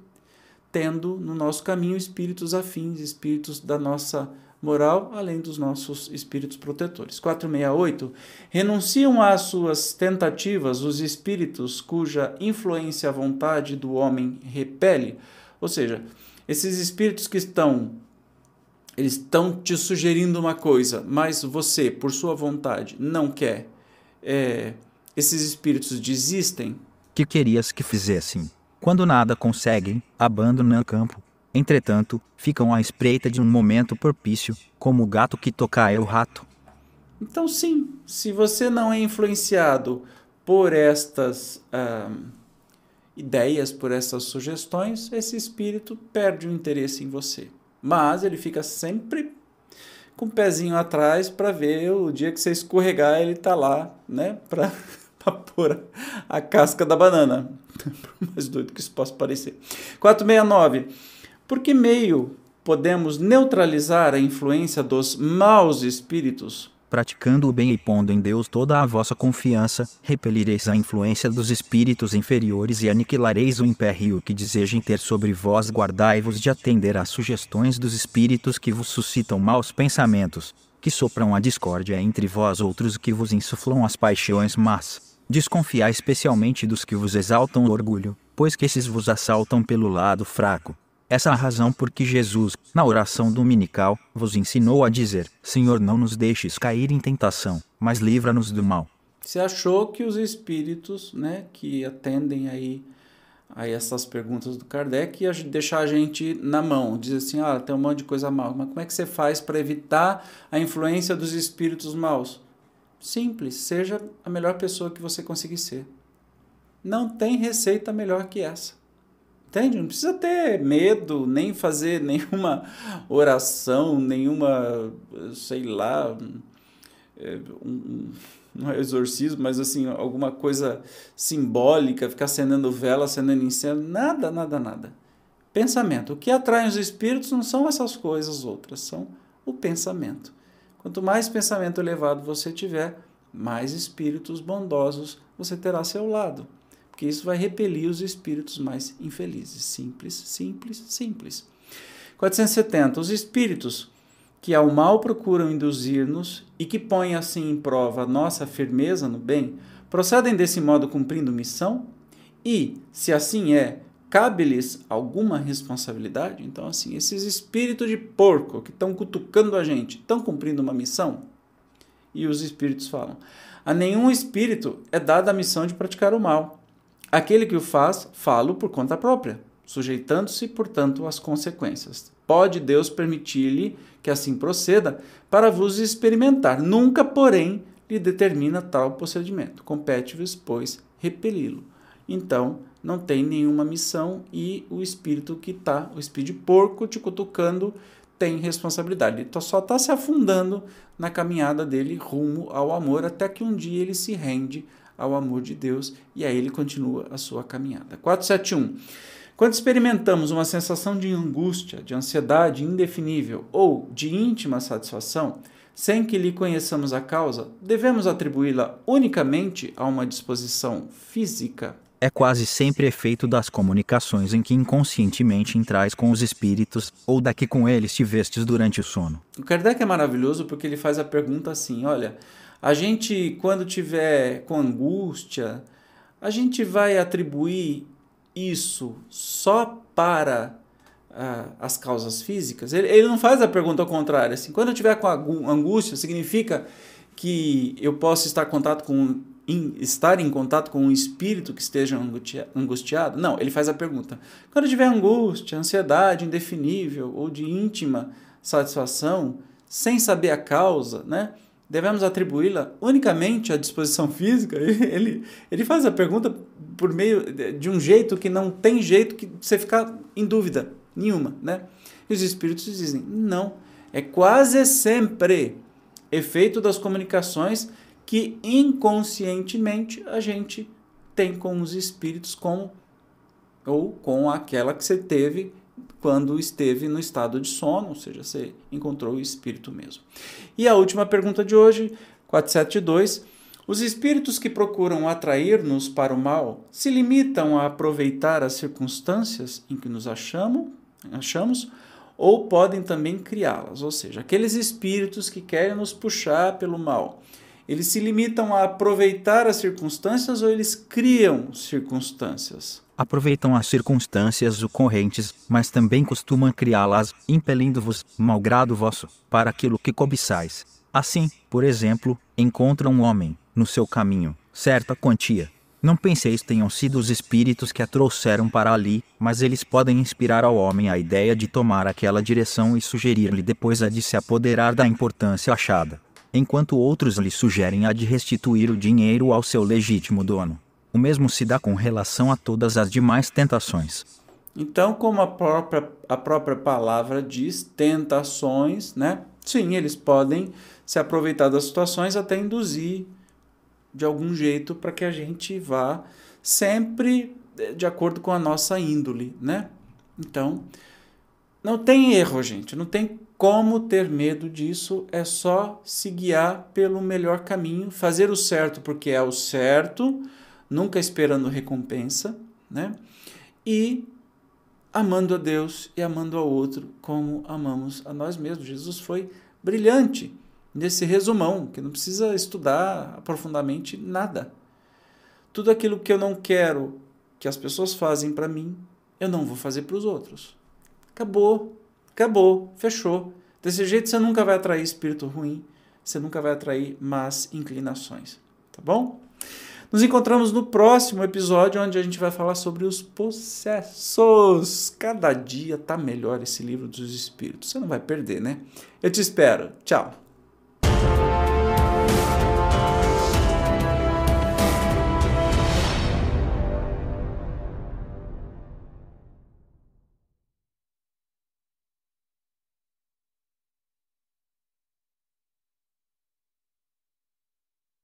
tendo 0.72 1.16
no 1.16 1.34
nosso 1.34 1.62
caminho 1.62 1.96
espíritos 1.96 2.54
afins, 2.54 2.98
espíritos 2.98 3.60
da 3.60 3.78
nossa 3.78 4.28
moral, 4.62 5.10
além 5.14 5.40
dos 5.40 5.56
nossos 5.56 6.10
espíritos 6.12 6.56
protetores. 6.56 7.18
468. 7.18 8.12
Renunciam 8.50 9.22
às 9.22 9.42
suas 9.42 9.92
tentativas 9.92 10.82
os 10.82 11.00
espíritos 11.00 11.80
cuja 11.80 12.34
influência 12.40 13.08
a 13.08 13.12
vontade 13.12 13.76
do 13.76 13.92
homem 13.92 14.38
repele, 14.42 15.16
ou 15.60 15.68
seja, 15.68 16.02
esses 16.46 16.78
espíritos 16.78 17.26
que 17.26 17.38
estão 17.38 17.92
eles 18.96 19.14
estão 19.14 19.56
te 19.56 19.76
sugerindo 19.76 20.38
uma 20.38 20.54
coisa, 20.54 21.02
mas 21.06 21.42
você, 21.42 21.90
por 21.90 22.12
sua 22.12 22.34
vontade, 22.34 22.96
não 22.98 23.30
quer. 23.30 23.66
É, 24.22 24.74
esses 25.16 25.40
espíritos 25.42 25.98
desistem. 25.98 26.76
Que 27.14 27.24
querias 27.24 27.72
que 27.72 27.82
fizessem? 27.82 28.50
Quando 28.80 29.06
nada 29.06 29.34
conseguem, 29.34 30.02
abandonam 30.18 30.80
o 30.80 30.84
campo. 30.84 31.22
Entretanto, 31.52 32.20
ficam 32.36 32.72
à 32.72 32.80
espreita 32.80 33.30
de 33.30 33.40
um 33.40 33.44
momento 33.44 33.96
propício, 33.96 34.56
como 34.78 35.02
o 35.02 35.06
gato 35.06 35.36
que 35.36 35.50
toca 35.50 35.90
o 36.00 36.04
rato. 36.04 36.46
Então, 37.20 37.48
sim, 37.48 37.88
se 38.06 38.32
você 38.32 38.70
não 38.70 38.92
é 38.92 38.98
influenciado 38.98 40.02
por 40.44 40.72
estas 40.72 41.62
ah, 41.72 42.10
ideias, 43.16 43.72
por 43.72 43.92
essas 43.92 44.24
sugestões, 44.24 45.12
esse 45.12 45.36
espírito 45.36 45.96
perde 46.12 46.48
o 46.48 46.52
interesse 46.52 47.04
em 47.04 47.10
você. 47.10 47.48
Mas 47.82 48.24
ele 48.24 48.36
fica 48.36 48.62
sempre 48.62 49.32
com 50.16 50.26
o 50.26 50.30
pezinho 50.30 50.76
atrás 50.76 51.28
para 51.30 51.50
ver 51.50 51.90
o 51.92 52.12
dia 52.12 52.30
que 52.30 52.40
você 52.40 52.50
escorregar, 52.50 53.20
ele 53.20 53.34
tá 53.34 53.54
lá, 53.54 53.94
né, 54.08 54.38
para 54.48 54.70
pôr 55.54 55.82
a 56.28 56.40
casca 56.40 56.84
da 56.84 56.94
banana. 56.94 57.50
Por 58.18 58.28
mais 58.34 58.48
doido 58.48 58.72
que 58.72 58.80
isso 58.80 58.92
possa 58.92 59.14
parecer. 59.14 59.58
469. 59.98 60.88
Por 61.50 61.58
que 61.58 61.74
meio 61.74 62.36
podemos 62.62 63.18
neutralizar 63.18 64.14
a 64.14 64.20
influência 64.20 64.84
dos 64.84 65.16
maus 65.16 65.82
espíritos? 65.82 66.70
praticando 66.88 67.48
o 67.48 67.52
bem 67.52 67.72
e 67.72 67.78
pondo 67.78 68.12
em 68.12 68.20
Deus 68.20 68.46
toda 68.46 68.80
a 68.80 68.86
vossa 68.86 69.16
confiança, 69.16 69.88
repelireis 70.00 70.68
a 70.68 70.76
influência 70.76 71.28
dos 71.28 71.50
espíritos 71.50 72.14
inferiores 72.14 72.82
e 72.82 72.88
aniquilareis 72.88 73.58
o 73.58 73.64
império 73.64 74.22
que 74.22 74.32
desejem 74.32 74.80
ter 74.80 75.00
sobre 75.00 75.32
vós. 75.32 75.72
Guardai-vos 75.72 76.40
de 76.40 76.50
atender 76.50 76.96
às 76.96 77.08
sugestões 77.08 77.80
dos 77.80 77.94
espíritos 77.94 78.56
que 78.56 78.70
vos 78.70 78.86
suscitam 78.86 79.40
maus 79.40 79.72
pensamentos, 79.72 80.54
que 80.80 80.90
sopram 80.90 81.34
a 81.34 81.40
discórdia 81.40 82.00
entre 82.00 82.28
vós 82.28 82.60
outros 82.60 82.96
que 82.96 83.12
vos 83.12 83.32
insuflam 83.32 83.84
as 83.84 83.96
paixões 83.96 84.54
mas 84.54 85.18
Desconfiai 85.28 85.90
especialmente 85.90 86.64
dos 86.66 86.84
que 86.84 86.96
vos 86.96 87.16
exaltam 87.16 87.64
o 87.64 87.70
orgulho, 87.70 88.16
pois 88.36 88.54
que 88.54 88.64
esses 88.64 88.86
vos 88.86 89.08
assaltam 89.08 89.62
pelo 89.62 89.88
lado 89.88 90.24
fraco, 90.24 90.76
essa 91.10 91.28
é 91.28 91.32
a 91.32 91.36
razão 91.36 91.72
por 91.72 91.90
que 91.90 92.04
Jesus, 92.04 92.56
na 92.72 92.84
oração 92.84 93.32
dominical, 93.32 93.98
vos 94.14 94.36
ensinou 94.36 94.84
a 94.84 94.88
dizer: 94.88 95.28
Senhor, 95.42 95.80
não 95.80 95.98
nos 95.98 96.16
deixes 96.16 96.56
cair 96.56 96.92
em 96.92 97.00
tentação, 97.00 97.60
mas 97.80 97.98
livra-nos 97.98 98.52
do 98.52 98.62
mal. 98.62 98.86
Você 99.20 99.40
achou 99.40 99.88
que 99.88 100.04
os 100.04 100.16
espíritos, 100.16 101.12
né, 101.12 101.46
que 101.52 101.84
atendem 101.84 102.48
aí 102.48 102.82
a 103.54 103.66
essas 103.66 104.06
perguntas 104.06 104.56
do 104.56 104.64
Kardec 104.64 105.24
ia 105.24 105.32
deixar 105.32 105.80
a 105.80 105.86
gente 105.86 106.38
na 106.40 106.62
mão, 106.62 106.96
dizer 106.96 107.16
assim, 107.16 107.40
ah, 107.40 107.58
tem 107.58 107.74
um 107.74 107.78
monte 107.78 107.98
de 107.98 108.04
coisa 108.04 108.30
mal, 108.30 108.54
mas 108.56 108.68
como 108.68 108.80
é 108.80 108.86
que 108.86 108.94
você 108.94 109.04
faz 109.04 109.40
para 109.40 109.58
evitar 109.58 110.24
a 110.50 110.60
influência 110.60 111.16
dos 111.16 111.32
espíritos 111.32 111.92
maus? 111.92 112.40
Simples, 113.00 113.56
seja 113.56 114.00
a 114.24 114.30
melhor 114.30 114.54
pessoa 114.54 114.90
que 114.90 115.02
você 115.02 115.24
conseguir 115.24 115.58
ser. 115.58 115.84
Não 116.84 117.08
tem 117.08 117.36
receita 117.36 117.92
melhor 117.92 118.28
que 118.28 118.40
essa. 118.40 118.79
Entende? 119.50 119.78
Não 119.78 119.86
precisa 119.86 120.14
ter 120.14 120.62
medo, 120.62 121.26
nem 121.26 121.52
fazer 121.52 122.00
nenhuma 122.00 122.62
oração, 123.08 124.00
nenhuma, 124.00 124.92
sei 125.34 125.64
lá, 125.64 126.16
é, 127.18 127.40
um, 127.60 128.12
não 128.54 128.70
é 128.70 128.78
exorcismo, 128.78 129.42
mas 129.42 129.58
assim, 129.58 129.88
alguma 129.88 130.30
coisa 130.30 130.82
simbólica, 131.16 132.08
ficar 132.08 132.26
acendendo 132.26 132.70
vela, 132.70 133.06
acendendo 133.06 133.42
incenso, 133.42 133.82
nada, 133.82 134.30
nada, 134.30 134.60
nada. 134.60 134.92
Pensamento. 135.52 136.12
O 136.12 136.16
que 136.16 136.30
atrai 136.30 136.68
os 136.68 136.76
espíritos 136.76 137.32
não 137.32 137.42
são 137.42 137.68
essas 137.68 137.96
coisas 137.96 138.44
outras, 138.44 138.78
são 138.78 139.08
o 139.44 139.52
pensamento. 139.52 140.32
Quanto 140.78 141.02
mais 141.02 141.28
pensamento 141.28 141.80
elevado 141.80 142.22
você 142.22 142.52
tiver, 142.52 143.00
mais 143.34 143.72
espíritos 143.72 144.40
bondosos 144.40 145.18
você 145.36 145.56
terá 145.56 145.78
ao 145.78 145.84
seu 145.84 146.08
lado 146.08 146.46
porque 147.00 147.08
isso 147.08 147.24
vai 147.24 147.38
repelir 147.38 147.88
os 147.88 148.02
espíritos 148.02 148.58
mais 148.58 148.94
infelizes. 149.00 149.64
Simples, 149.64 150.12
simples, 150.12 150.84
simples. 150.86 151.48
470. 152.18 153.00
Os 153.00 153.08
espíritos 153.08 153.90
que 154.38 154.54
ao 154.54 154.70
mal 154.70 155.00
procuram 155.00 155.50
induzir-nos 155.50 156.44
e 156.58 156.66
que 156.66 156.78
põem 156.78 157.14
assim 157.14 157.52
em 157.52 157.56
prova 157.56 158.04
nossa 158.04 158.46
firmeza 158.46 159.08
no 159.08 159.16
bem, 159.16 159.54
procedem 159.88 160.36
desse 160.36 160.60
modo 160.60 160.88
cumprindo 160.88 161.32
missão? 161.32 161.86
E, 162.44 162.76
se 162.92 163.14
assim 163.14 163.54
é, 163.54 163.80
cabe-lhes 164.10 164.84
alguma 164.86 165.38
responsabilidade? 165.38 166.44
Então, 166.44 166.66
assim, 166.66 166.96
esses 166.96 167.22
espíritos 167.22 167.88
de 167.88 167.96
porco 167.96 168.60
que 168.60 168.70
estão 168.70 168.92
cutucando 168.92 169.56
a 169.56 169.64
gente, 169.64 169.96
estão 169.96 170.20
cumprindo 170.20 170.60
uma 170.60 170.74
missão? 170.74 171.22
E 172.14 172.26
os 172.26 172.42
espíritos 172.42 172.88
falam: 172.88 173.16
a 173.64 173.72
nenhum 173.72 174.10
espírito 174.10 174.80
é 174.92 175.00
dada 175.00 175.30
a 175.30 175.34
missão 175.34 175.66
de 175.66 175.72
praticar 175.72 176.12
o 176.12 176.20
mal. 176.20 176.59
Aquele 177.10 177.44
que 177.44 177.56
o 177.56 177.60
faz, 177.60 178.08
falo 178.12 178.54
por 178.54 178.70
conta 178.70 178.96
própria, 178.96 179.40
sujeitando-se, 179.66 180.46
portanto, 180.46 181.06
às 181.06 181.18
consequências. 181.18 182.12
Pode 182.26 182.60
Deus 182.60 182.88
permitir-lhe 182.88 183.76
que 184.00 184.10
assim 184.10 184.36
proceda 184.36 185.00
para 185.28 185.50
vos 185.50 185.78
experimentar. 185.78 186.62
Nunca, 186.62 187.04
porém, 187.04 187.64
lhe 187.88 187.98
determina 187.98 188.62
tal 188.62 188.92
procedimento. 188.92 189.64
Compete-vos, 189.64 190.36
pois, 190.36 190.80
repeli-lo. 190.98 191.64
Então, 192.08 192.60
não 192.82 192.98
tem 192.98 193.24
nenhuma 193.24 193.64
missão 193.64 194.22
e 194.32 194.64
o 194.70 194.80
espírito 194.80 195.36
que 195.36 195.50
está, 195.50 195.90
o 195.94 195.98
espírito 195.98 196.32
de 196.32 196.38
porco 196.38 196.86
te 196.86 197.00
cutucando, 197.00 197.74
tem 198.18 198.36
responsabilidade. 198.36 199.20
Ele 199.20 199.30
só 199.40 199.58
está 199.58 199.78
se 199.78 199.90
afundando 199.90 200.62
na 200.98 201.10
caminhada 201.10 201.64
dele 201.66 201.96
rumo 201.96 202.48
ao 202.50 202.72
amor, 202.72 203.04
até 203.04 203.28
que 203.28 203.42
um 203.42 203.54
dia 203.54 203.82
ele 203.82 203.94
se 203.94 204.12
rende 204.12 204.64
ao 205.00 205.14
amor 205.14 205.40
de 205.40 205.54
Deus 205.54 205.94
e 206.14 206.24
aí 206.24 206.36
ele 206.36 206.50
continua 206.50 207.06
a 207.10 207.18
sua 207.18 207.42
caminhada. 207.42 207.96
471. 207.96 208.76
Quando 209.36 209.54
experimentamos 209.54 210.30
uma 210.30 210.44
sensação 210.44 210.98
de 210.98 211.10
angústia, 211.10 211.82
de 211.82 211.94
ansiedade 211.94 212.62
indefinível 212.62 213.46
ou 213.50 213.88
de 213.94 214.14
íntima 214.14 214.60
satisfação, 214.60 215.38
sem 215.74 216.04
que 216.04 216.18
lhe 216.18 216.30
conheçamos 216.30 216.92
a 216.92 217.00
causa, 217.00 217.48
devemos 217.62 218.06
atribuí-la 218.06 218.78
unicamente 218.86 219.72
a 219.78 219.86
uma 219.86 220.06
disposição 220.06 220.88
física? 220.92 221.74
É 222.02 222.10
quase 222.10 222.44
sempre 222.44 222.86
efeito 222.86 223.26
das 223.26 223.48
comunicações 223.48 224.34
em 224.34 224.42
que 224.42 224.52
inconscientemente 224.52 225.56
entrais 225.56 225.94
com 225.94 226.10
os 226.10 226.20
espíritos 226.20 226.92
ou 227.06 227.18
da 227.18 227.32
que 227.32 227.46
com 227.46 227.66
eles 227.66 227.94
tivestes 227.94 228.44
durante 228.44 228.80
o 228.80 228.84
sono. 228.84 229.22
O 229.38 229.42
Kardec 229.42 229.82
é 229.82 229.86
maravilhoso 229.86 230.44
porque 230.44 230.66
ele 230.66 230.76
faz 230.76 230.98
a 230.98 231.04
pergunta 231.04 231.50
assim: 231.50 231.86
olha, 231.86 232.16
a 232.62 232.74
gente, 232.74 233.38
quando 233.40 233.64
tiver 233.64 234.44
com 234.44 234.58
angústia, 234.58 235.64
a 236.20 236.30
gente 236.30 236.62
vai 236.62 236.98
atribuir 236.98 237.86
isso 238.34 238.96
só 239.08 239.82
para 239.94 240.58
uh, 241.10 241.52
as 241.58 241.76
causas 241.76 242.20
físicas? 242.22 242.72
Ele, 242.72 242.88
ele 242.88 243.08
não 243.08 243.18
faz 243.18 243.40
a 243.40 243.48
pergunta 243.48 243.82
ao 243.82 243.88
contrário. 243.88 244.34
Assim, 244.34 244.52
quando 244.52 244.68
eu 244.68 244.74
tiver 244.74 244.94
com 244.96 245.48
angústia, 245.48 245.96
significa 245.96 246.66
que 247.16 247.74
eu 247.80 247.94
posso 247.94 248.26
estar 248.26 248.46
contato 248.46 248.84
com 248.84 249.20
em 249.48 249.74
estar 249.80 250.20
em 250.20 250.30
contato 250.30 250.70
com 250.70 250.80
um 250.80 250.92
espírito 250.92 251.52
que 251.52 251.60
esteja 251.60 251.98
angustiado? 252.54 253.20
Não, 253.20 253.38
ele 253.40 253.50
faz 253.50 253.68
a 253.68 253.74
pergunta: 253.74 254.18
quando 254.52 254.68
tiver 254.68 254.84
angústia, 254.84 255.58
ansiedade 255.58 256.24
indefinível 256.24 257.12
ou 257.14 257.28
de 257.28 257.44
íntima 257.44 258.10
satisfação, 258.40 259.38
sem 259.68 259.98
saber 259.98 260.30
a 260.30 260.36
causa, 260.36 261.02
né? 261.04 261.32
Devemos 261.70 262.02
atribuí-la 262.02 262.72
unicamente 262.80 263.52
à 263.52 263.56
disposição 263.56 264.10
física? 264.10 264.58
Ele, 264.60 265.22
ele 265.48 265.64
faz 265.64 265.86
a 265.86 265.92
pergunta 265.92 266.34
por 266.76 266.92
meio 266.92 267.22
de 267.56 267.70
um 267.70 267.78
jeito 267.78 268.16
que 268.16 268.28
não 268.28 268.50
tem 268.50 268.82
jeito 268.82 269.14
que 269.14 269.30
você 269.40 269.56
ficar 269.56 269.96
em 270.16 270.26
dúvida 270.26 270.72
nenhuma, 270.96 271.36
né? 271.40 271.62
E 272.08 272.12
os 272.12 272.22
espíritos 272.22 272.64
dizem: 272.64 273.00
não, 273.06 273.54
é 273.92 274.02
quase 274.02 274.66
sempre 274.66 275.56
efeito 276.10 276.60
das 276.60 276.76
comunicações 276.76 277.70
que 278.04 278.36
inconscientemente 278.42 280.02
a 280.08 280.18
gente 280.18 280.68
tem 281.14 281.36
com 281.36 281.60
os 281.60 281.74
espíritos 281.74 282.34
com 282.34 282.70
ou 283.64 283.92
com 283.92 284.28
aquela 284.28 284.74
que 284.74 284.84
você 284.84 284.96
teve 284.96 285.52
quando 286.00 286.38
esteve 286.38 286.88
no 286.88 286.98
estado 286.98 287.40
de 287.40 287.48
sono, 287.48 287.88
ou 287.88 287.94
seja, 287.94 288.24
você 288.24 288.52
encontrou 288.72 289.14
o 289.14 289.20
espírito 289.20 289.70
mesmo. 289.70 290.02
E 290.56 290.66
a 290.66 290.74
última 290.74 291.04
pergunta 291.04 291.44
de 291.44 291.54
hoje, 291.54 291.92
472, 292.26 293.24
os 293.66 293.80
espíritos 293.80 294.38
que 294.38 294.50
procuram 294.50 295.08
atrair-nos 295.08 295.88
para 295.88 296.14
o 296.14 296.18
mal 296.18 296.64
se 296.72 296.90
limitam 296.90 297.58
a 297.58 297.66
aproveitar 297.66 298.42
as 298.42 298.54
circunstâncias 298.54 299.62
em 299.70 299.76
que 299.76 299.88
nos 299.88 300.06
achamos, 300.06 300.68
achamos 301.12 301.70
ou 302.16 302.48
podem 302.48 302.82
também 302.82 303.18
criá-las, 303.18 303.80
ou 303.80 303.90
seja, 303.90 304.20
aqueles 304.20 304.54
espíritos 304.54 305.30
que 305.30 305.40
querem 305.40 305.74
nos 305.74 305.92
puxar 305.92 306.58
pelo 306.58 306.78
mal, 306.78 307.22
eles 307.66 307.86
se 307.86 308.00
limitam 308.00 308.54
a 308.54 308.64
aproveitar 308.64 309.46
as 309.46 309.56
circunstâncias 309.56 310.42
ou 310.42 310.50
eles 310.50 310.74
criam 310.74 311.54
circunstâncias? 311.54 312.82
Aproveitam 313.00 313.56
as 313.56 313.66
circunstâncias 313.66 314.62
ocorrentes, 314.62 315.34
mas 315.48 315.70
também 315.70 316.04
costumam 316.04 316.52
criá-las, 316.52 317.14
impelindo-vos, 317.26 318.04
malgrado 318.18 318.76
vosso, 318.76 319.08
para 319.30 319.48
aquilo 319.48 319.78
que 319.78 319.90
cobiçais. 319.90 320.66
Assim, 320.92 321.30
por 321.48 321.64
exemplo, 321.64 322.18
encontra 322.36 322.90
um 322.90 323.00
homem, 323.00 323.38
no 323.56 323.64
seu 323.64 323.86
caminho, 323.86 324.36
certa 324.52 324.94
quantia, 324.94 325.50
não 325.82 325.96
penseis 325.96 326.42
tenham 326.42 326.68
sido 326.68 326.98
os 326.98 327.08
espíritos 327.08 327.72
que 327.72 327.82
a 327.82 327.86
trouxeram 327.86 328.50
para 328.50 328.70
ali, 328.70 329.02
mas 329.18 329.40
eles 329.40 329.64
podem 329.64 329.98
inspirar 329.98 330.44
ao 330.44 330.54
homem 330.54 330.90
a 330.90 330.98
ideia 330.98 331.34
de 331.34 331.48
tomar 331.48 331.86
aquela 331.86 332.22
direção 332.22 332.76
e 332.76 332.82
sugerir-lhe 332.82 333.40
depois 333.40 333.82
a 333.82 333.88
de 333.88 334.02
se 334.02 334.14
apoderar 334.14 334.74
da 334.74 334.86
importância 334.86 335.54
achada, 335.54 335.98
enquanto 336.34 336.76
outros 336.76 337.16
lhe 337.16 337.30
sugerem 337.30 337.86
a 337.86 337.94
de 337.94 338.04
restituir 338.04 338.70
o 338.70 338.76
dinheiro 338.76 339.32
ao 339.32 339.42
seu 339.42 339.64
legítimo 339.64 340.22
dono. 340.22 340.60
O 340.92 340.98
mesmo 340.98 341.28
se 341.28 341.44
dá 341.44 341.58
com 341.58 341.74
relação 341.74 342.32
a 342.32 342.36
todas 342.36 342.76
as 342.76 342.90
demais 342.90 343.30
tentações. 343.30 344.04
Então, 344.56 344.92
como 344.92 345.20
a 345.20 345.26
própria, 345.26 345.88
a 346.08 346.16
própria 346.16 346.56
palavra 346.56 347.22
diz, 347.22 347.62
tentações, 347.62 348.94
né? 348.94 349.22
Sim, 349.44 349.76
eles 349.76 349.94
podem 349.94 350.52
se 350.84 350.98
aproveitar 350.98 351.48
das 351.48 351.64
situações 351.64 352.16
até 352.16 352.36
induzir 352.36 353.06
de 353.94 354.04
algum 354.04 354.34
jeito 354.34 354.74
para 354.74 354.92
que 354.92 355.04
a 355.04 355.10
gente 355.10 355.58
vá 355.58 356.02
sempre 356.42 357.34
de 357.76 357.86
acordo 357.86 358.20
com 358.20 358.32
a 358.32 358.38
nossa 358.38 358.78
índole, 358.78 359.36
né? 359.40 359.68
Então, 360.18 360.64
não 361.62 361.78
tem 361.78 362.14
erro, 362.14 362.42
gente, 362.42 362.74
não 362.74 362.84
tem 362.84 363.18
como 363.36 363.80
ter 363.80 364.08
medo 364.08 364.50
disso, 364.50 365.06
é 365.10 365.24
só 365.24 365.80
se 365.84 366.10
guiar 366.10 366.70
pelo 366.74 367.00
melhor 367.00 367.40
caminho, 367.40 367.90
fazer 367.90 368.30
o 368.30 368.36
certo 368.36 368.80
porque 368.80 369.10
é 369.10 369.22
o 369.22 369.32
certo, 369.32 370.22
nunca 370.70 371.00
esperando 371.00 371.48
recompensa, 371.48 372.38
né? 372.70 372.94
E 373.66 374.08
amando 374.92 375.34
a 375.34 375.38
Deus 375.38 375.90
e 375.96 376.02
amando 376.02 376.38
ao 376.38 376.48
outro 376.48 376.88
como 377.02 377.44
amamos 377.46 378.02
a 378.06 378.12
nós 378.12 378.36
mesmos. 378.36 378.66
Jesus 378.66 379.00
foi 379.00 379.28
brilhante 379.62 380.34
nesse 380.74 381.04
resumão, 381.04 381.66
que 381.66 381.80
não 381.80 381.90
precisa 381.90 382.34
estudar 382.34 383.20
profundamente 383.22 383.96
nada. 383.96 384.52
Tudo 385.52 385.70
aquilo 385.70 385.98
que 385.98 386.12
eu 386.12 386.18
não 386.18 386.34
quero 386.34 387.00
que 387.38 387.48
as 387.48 387.56
pessoas 387.56 387.92
fazem 387.92 388.32
para 388.32 388.46
mim, 388.46 388.76
eu 389.18 389.28
não 389.28 389.44
vou 389.44 389.56
fazer 389.56 389.82
para 389.82 389.96
os 389.96 390.04
outros. 390.04 390.56
Acabou, 391.12 391.76
acabou, 392.12 392.72
fechou. 392.76 393.32
Desse 393.60 393.84
jeito 393.84 394.08
você 394.08 394.18
nunca 394.18 394.44
vai 394.44 394.56
atrair 394.56 394.82
espírito 394.82 395.26
ruim, 395.26 395.64
você 396.04 396.18
nunca 396.18 396.40
vai 396.40 396.52
atrair 396.52 396.96
más 397.00 397.52
inclinações, 397.52 398.38
tá 398.72 398.80
bom? 398.82 399.20
Nos 399.92 400.04
encontramos 400.04 400.52
no 400.52 400.66
próximo 400.66 401.24
episódio, 401.24 401.82
onde 401.82 401.98
a 401.98 402.02
gente 402.02 402.18
vai 402.18 402.30
falar 402.30 402.54
sobre 402.54 402.84
os 402.84 403.02
possessos. 403.02 404.94
Cada 404.96 405.32
dia 405.32 405.76
tá 405.76 405.98
melhor 405.98 406.40
esse 406.42 406.62
livro 406.62 406.86
dos 406.86 407.12
espíritos. 407.12 407.70
Você 407.70 407.80
não 407.80 407.88
vai 407.88 407.98
perder, 407.98 408.40
né? 408.40 408.58
Eu 409.02 409.10
te 409.10 409.20
espero. 409.20 409.72
Tchau. 409.84 410.29